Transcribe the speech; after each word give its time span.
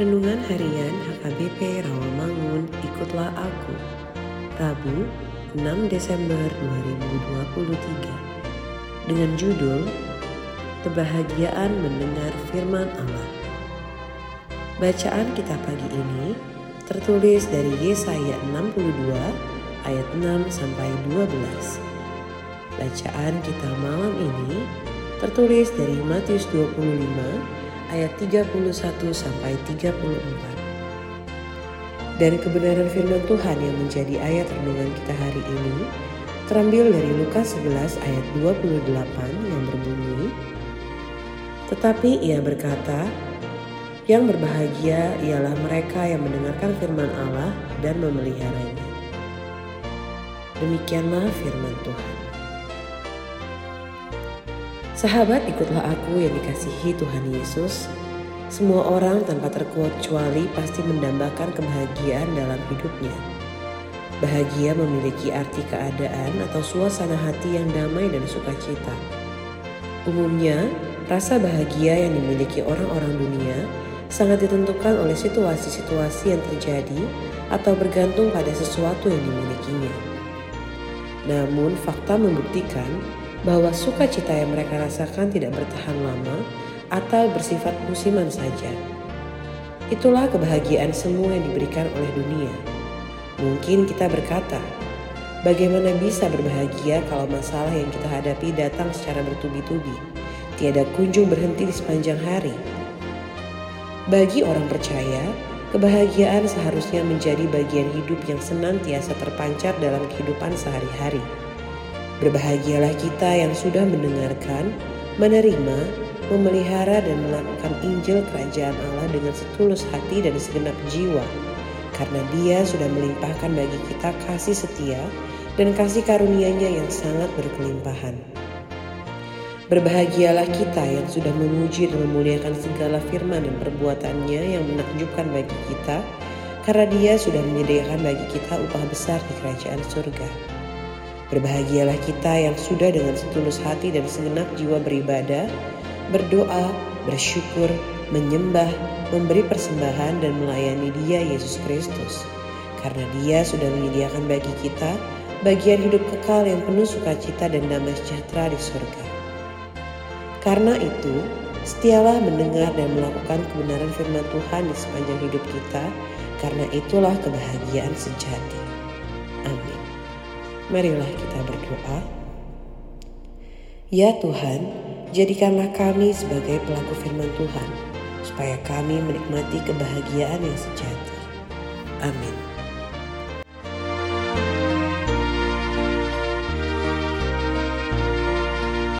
Renungan 0.00 0.40
Harian 0.48 0.96
HKBP 1.12 1.84
Rawamangun 1.84 2.64
Ikutlah 2.88 3.36
Aku. 3.36 3.76
Rabu 4.56 5.04
6 5.52 5.60
Desember 5.92 6.40
2023 6.40 9.12
Dengan 9.12 9.28
judul 9.36 9.84
Kebahagiaan 10.88 11.84
mendengar 11.84 12.32
firman 12.48 12.88
Allah. 12.96 13.28
Bacaan 14.80 15.36
kita 15.36 15.52
pagi 15.68 15.88
ini 15.92 16.32
tertulis 16.88 17.44
dari 17.52 17.76
Yesaya 17.84 18.40
62 18.56 19.12
ayat 19.84 20.08
6 20.16 20.48
sampai 20.48 20.88
12 21.12 21.28
Bacaan 22.80 23.34
kita 23.44 23.68
malam 23.84 24.16
ini 24.16 24.64
tertulis 25.20 25.68
dari 25.76 26.00
Matius 26.08 26.48
25 26.48 27.59
ayat 27.90 28.14
31 28.18 28.50
sampai 29.10 29.58
34. 29.66 29.90
Dan 32.20 32.36
kebenaran 32.36 32.88
firman 32.92 33.24
Tuhan 33.24 33.56
yang 33.58 33.76
menjadi 33.80 34.20
ayat 34.20 34.46
renungan 34.60 34.92
kita 34.92 35.14
hari 35.16 35.40
ini 35.40 35.88
terambil 36.50 36.90
dari 36.90 37.10
Lukas 37.16 37.56
11 37.56 37.96
ayat 37.96 38.24
28 38.42 38.90
yang 39.30 39.62
berbunyi 39.70 40.28
Tetapi 41.70 42.10
ia 42.20 42.42
berkata, 42.42 43.06
yang 44.10 44.26
berbahagia 44.26 45.14
ialah 45.22 45.54
mereka 45.62 46.02
yang 46.02 46.26
mendengarkan 46.26 46.74
firman 46.82 47.06
Allah 47.14 47.54
dan 47.78 47.94
memeliharanya. 48.02 48.86
Demikianlah 50.58 51.24
firman 51.40 51.74
Tuhan. 51.86 52.19
Sahabat, 55.00 55.48
ikutlah 55.48 55.96
aku 55.96 56.20
yang 56.20 56.36
dikasihi 56.36 56.92
Tuhan 56.92 57.32
Yesus. 57.32 57.88
Semua 58.52 58.84
orang 58.84 59.24
tanpa 59.24 59.48
terkecuali 59.48 60.44
pasti 60.52 60.84
mendambakan 60.84 61.56
kebahagiaan 61.56 62.28
dalam 62.36 62.60
hidupnya. 62.68 63.16
Bahagia 64.20 64.76
memiliki 64.76 65.32
arti 65.32 65.64
keadaan 65.72 66.44
atau 66.44 66.60
suasana 66.60 67.16
hati 67.16 67.56
yang 67.56 67.64
damai 67.72 68.12
dan 68.12 68.20
sukacita. 68.28 68.92
Umumnya, 70.04 70.68
rasa 71.08 71.40
bahagia 71.40 72.04
yang 72.04 72.20
dimiliki 72.20 72.60
orang-orang 72.60 73.16
dunia 73.16 73.56
sangat 74.12 74.44
ditentukan 74.44 75.00
oleh 75.00 75.16
situasi-situasi 75.16 76.36
yang 76.36 76.42
terjadi 76.52 77.00
atau 77.48 77.72
bergantung 77.72 78.28
pada 78.36 78.52
sesuatu 78.52 79.08
yang 79.08 79.24
dimilikinya. 79.24 79.94
Namun, 81.24 81.72
fakta 81.88 82.20
membuktikan 82.20 83.19
bahwa 83.42 83.72
sukacita 83.72 84.32
yang 84.36 84.52
mereka 84.52 84.76
rasakan 84.76 85.32
tidak 85.32 85.56
bertahan 85.56 85.96
lama 86.04 86.36
atau 86.92 87.30
bersifat 87.32 87.72
musiman 87.88 88.28
saja. 88.28 88.72
Itulah 89.88 90.30
kebahagiaan 90.30 90.94
semua 90.94 91.34
yang 91.34 91.44
diberikan 91.50 91.88
oleh 91.98 92.10
dunia. 92.14 92.52
Mungkin 93.40 93.88
kita 93.88 94.06
berkata, 94.06 94.60
bagaimana 95.42 95.96
bisa 95.98 96.28
berbahagia 96.28 97.00
kalau 97.08 97.24
masalah 97.26 97.72
yang 97.72 97.88
kita 97.88 98.06
hadapi 98.06 98.52
datang 98.54 98.92
secara 98.92 99.24
bertubi-tubi, 99.24 99.96
tiada 100.60 100.84
kunjung 100.94 101.26
berhenti 101.32 101.66
di 101.66 101.74
sepanjang 101.74 102.20
hari. 102.20 102.52
Bagi 104.12 104.44
orang 104.44 104.68
percaya, 104.68 105.24
kebahagiaan 105.72 106.44
seharusnya 106.44 107.00
menjadi 107.06 107.46
bagian 107.48 107.88
hidup 107.94 108.20
yang 108.28 108.38
senantiasa 108.42 109.16
terpancar 109.16 109.72
dalam 109.80 110.04
kehidupan 110.12 110.52
sehari-hari. 110.52 111.39
Berbahagialah 112.20 112.92
kita 113.00 113.30
yang 113.32 113.56
sudah 113.56 113.80
mendengarkan, 113.80 114.76
menerima, 115.16 115.78
memelihara 116.28 117.00
dan 117.00 117.16
melakukan 117.24 117.72
Injil 117.80 118.20
Kerajaan 118.28 118.76
Allah 118.76 119.08
dengan 119.08 119.32
setulus 119.32 119.88
hati 119.88 120.20
dan 120.20 120.36
segenap 120.36 120.76
jiwa. 120.92 121.24
Karena 121.96 122.20
dia 122.36 122.60
sudah 122.68 122.92
melimpahkan 122.92 123.56
bagi 123.56 123.80
kita 123.88 124.12
kasih 124.28 124.52
setia 124.52 125.00
dan 125.56 125.72
kasih 125.72 126.04
karunia-Nya 126.04 126.68
yang 126.80 126.88
sangat 126.92 127.32
berkelimpahan. 127.40 128.20
Berbahagialah 129.72 130.50
kita 130.50 130.84
yang 130.84 131.08
sudah 131.08 131.32
memuji 131.32 131.88
dan 131.88 132.04
memuliakan 132.04 132.52
segala 132.52 133.00
firman 133.08 133.48
dan 133.48 133.56
perbuatannya 133.64 134.60
yang 134.60 134.64
menakjubkan 134.68 135.24
bagi 135.32 135.56
kita, 135.72 136.04
karena 136.68 136.84
dia 136.90 137.12
sudah 137.16 137.40
menyediakan 137.40 138.02
bagi 138.04 138.26
kita 138.34 138.60
upah 138.60 138.84
besar 138.92 139.22
di 139.24 139.32
kerajaan 139.40 139.80
surga. 139.88 140.49
Berbahagialah 141.30 141.94
kita 142.02 142.50
yang 142.50 142.56
sudah 142.58 142.90
dengan 142.90 143.14
setulus 143.14 143.62
hati 143.62 143.94
dan 143.94 144.02
segenap 144.10 144.50
jiwa 144.58 144.82
beribadah, 144.82 145.46
berdoa, 146.10 146.74
bersyukur, 147.06 147.70
menyembah, 148.10 148.66
memberi 149.14 149.46
persembahan 149.46 150.18
dan 150.18 150.32
melayani 150.42 150.90
Dia 151.06 151.22
Yesus 151.22 151.62
Kristus. 151.62 152.26
Karena 152.82 153.06
Dia 153.22 153.46
sudah 153.46 153.70
menyediakan 153.70 154.26
bagi 154.26 154.50
kita 154.58 154.98
bagian 155.46 155.80
hidup 155.80 156.02
kekal 156.10 156.44
yang 156.44 156.60
penuh 156.66 156.84
sukacita 156.84 157.48
dan 157.48 157.64
damai 157.70 157.94
sejahtera 157.94 158.52
di 158.52 158.58
surga. 158.58 159.04
Karena 160.40 160.76
itu, 160.76 161.14
setialah 161.64 162.20
mendengar 162.20 162.72
dan 162.76 162.88
melakukan 162.96 163.40
kebenaran 163.52 163.92
firman 163.96 164.24
Tuhan 164.32 164.62
di 164.68 164.76
sepanjang 164.76 165.20
hidup 165.28 165.44
kita, 165.52 165.84
karena 166.40 166.64
itulah 166.72 167.14
kebahagiaan 167.20 167.92
sejati. 167.96 168.60
Amin. 169.44 169.79
Marilah 170.70 171.10
kita 171.18 171.38
berdoa. 171.42 171.98
Ya 173.90 174.14
Tuhan, 174.22 174.70
jadikanlah 175.10 175.74
kami 175.74 176.14
sebagai 176.14 176.62
pelaku 176.62 176.94
firman 177.02 177.26
Tuhan, 177.34 177.68
supaya 178.22 178.54
kami 178.62 179.02
menikmati 179.02 179.58
kebahagiaan 179.66 180.38
yang 180.38 180.58
sejati. 180.58 181.18
Amin. 182.06 182.49